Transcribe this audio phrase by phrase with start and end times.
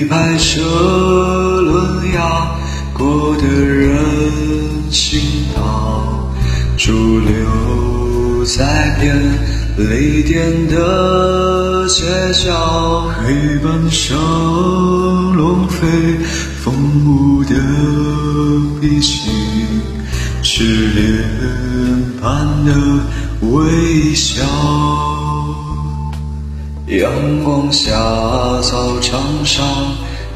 [0.00, 2.56] 一排车轮压
[2.94, 3.98] 过的人
[4.90, 5.20] 行
[5.54, 6.32] 道，
[6.78, 9.14] 驻留在便
[9.76, 14.16] 利店的街角，黑板上
[15.36, 15.86] 龙飞
[16.64, 16.72] 凤
[17.04, 17.54] 舞的
[18.80, 19.30] 笔记，
[20.42, 20.64] 是
[20.94, 21.04] 脸
[22.22, 22.72] 般的
[23.50, 25.19] 微笑。
[26.98, 27.08] 阳
[27.44, 27.92] 光下，
[28.62, 29.64] 操场上，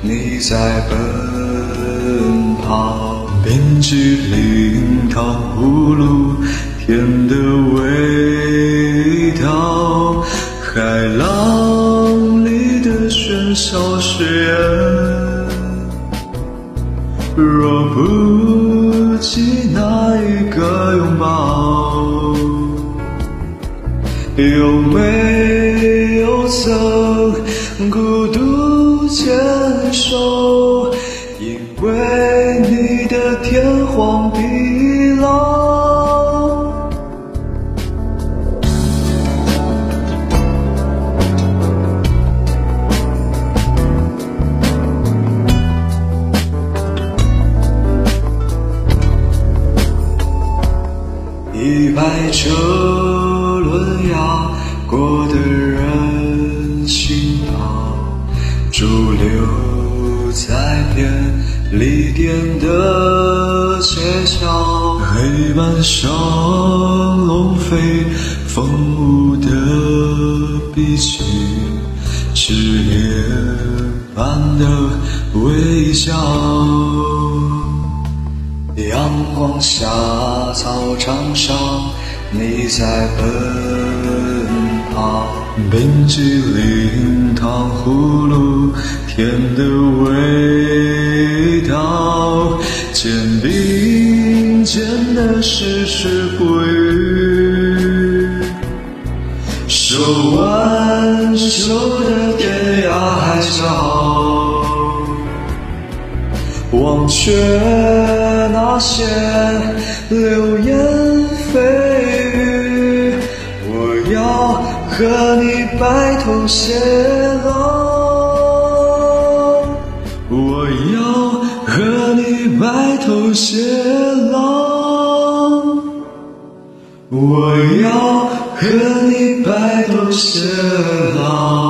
[0.00, 6.36] 你在奔跑，编织零糖葫芦
[6.78, 7.34] 甜的
[7.74, 10.22] 味道，
[10.62, 10.80] 海
[11.18, 14.54] 浪里的喧嚣誓言，
[17.36, 20.83] 若不及那一个
[27.90, 29.36] 孤独坚
[29.92, 30.92] 守？
[31.40, 31.90] 因为
[32.70, 34.40] 你的天荒地
[35.20, 35.64] 老。
[51.52, 52.50] 一排车
[53.60, 54.50] 轮压
[54.86, 55.34] 过的
[59.24, 61.10] 留在便
[61.72, 66.10] 利店的街角，黑板上
[67.26, 68.04] 龙飞
[68.46, 69.48] 凤舞的
[70.74, 71.24] 笔记，
[72.34, 73.24] 是脸
[74.14, 74.66] 般的
[75.40, 76.12] 微笑。
[78.76, 79.86] 阳光下，
[80.52, 81.56] 操场上，
[82.30, 83.24] 你在奔
[85.54, 88.72] 跑，编织零糖葫芦
[89.08, 89.64] 甜的
[90.04, 92.58] 味道，
[92.92, 94.82] 肩并肩
[95.14, 98.42] 的矢志不渝，
[99.68, 99.96] 手
[100.36, 103.62] 挽手的天涯海角。
[106.72, 107.30] 忘却
[108.52, 109.04] 那些
[110.08, 110.76] 流言
[111.52, 111.60] 蜚
[112.34, 113.14] 语，
[113.68, 113.72] 我
[114.12, 114.60] 要
[114.90, 115.43] 和你
[115.78, 116.72] 白头偕
[117.44, 117.50] 老，
[120.30, 121.02] 我要
[121.66, 121.72] 和
[122.14, 122.20] 你
[122.58, 122.64] 白
[123.04, 123.46] 头偕
[124.30, 124.38] 老，
[127.10, 127.18] 我
[127.82, 127.84] 要
[128.56, 128.62] 和
[129.08, 129.48] 你白
[129.88, 130.24] 头偕
[131.16, 131.63] 老。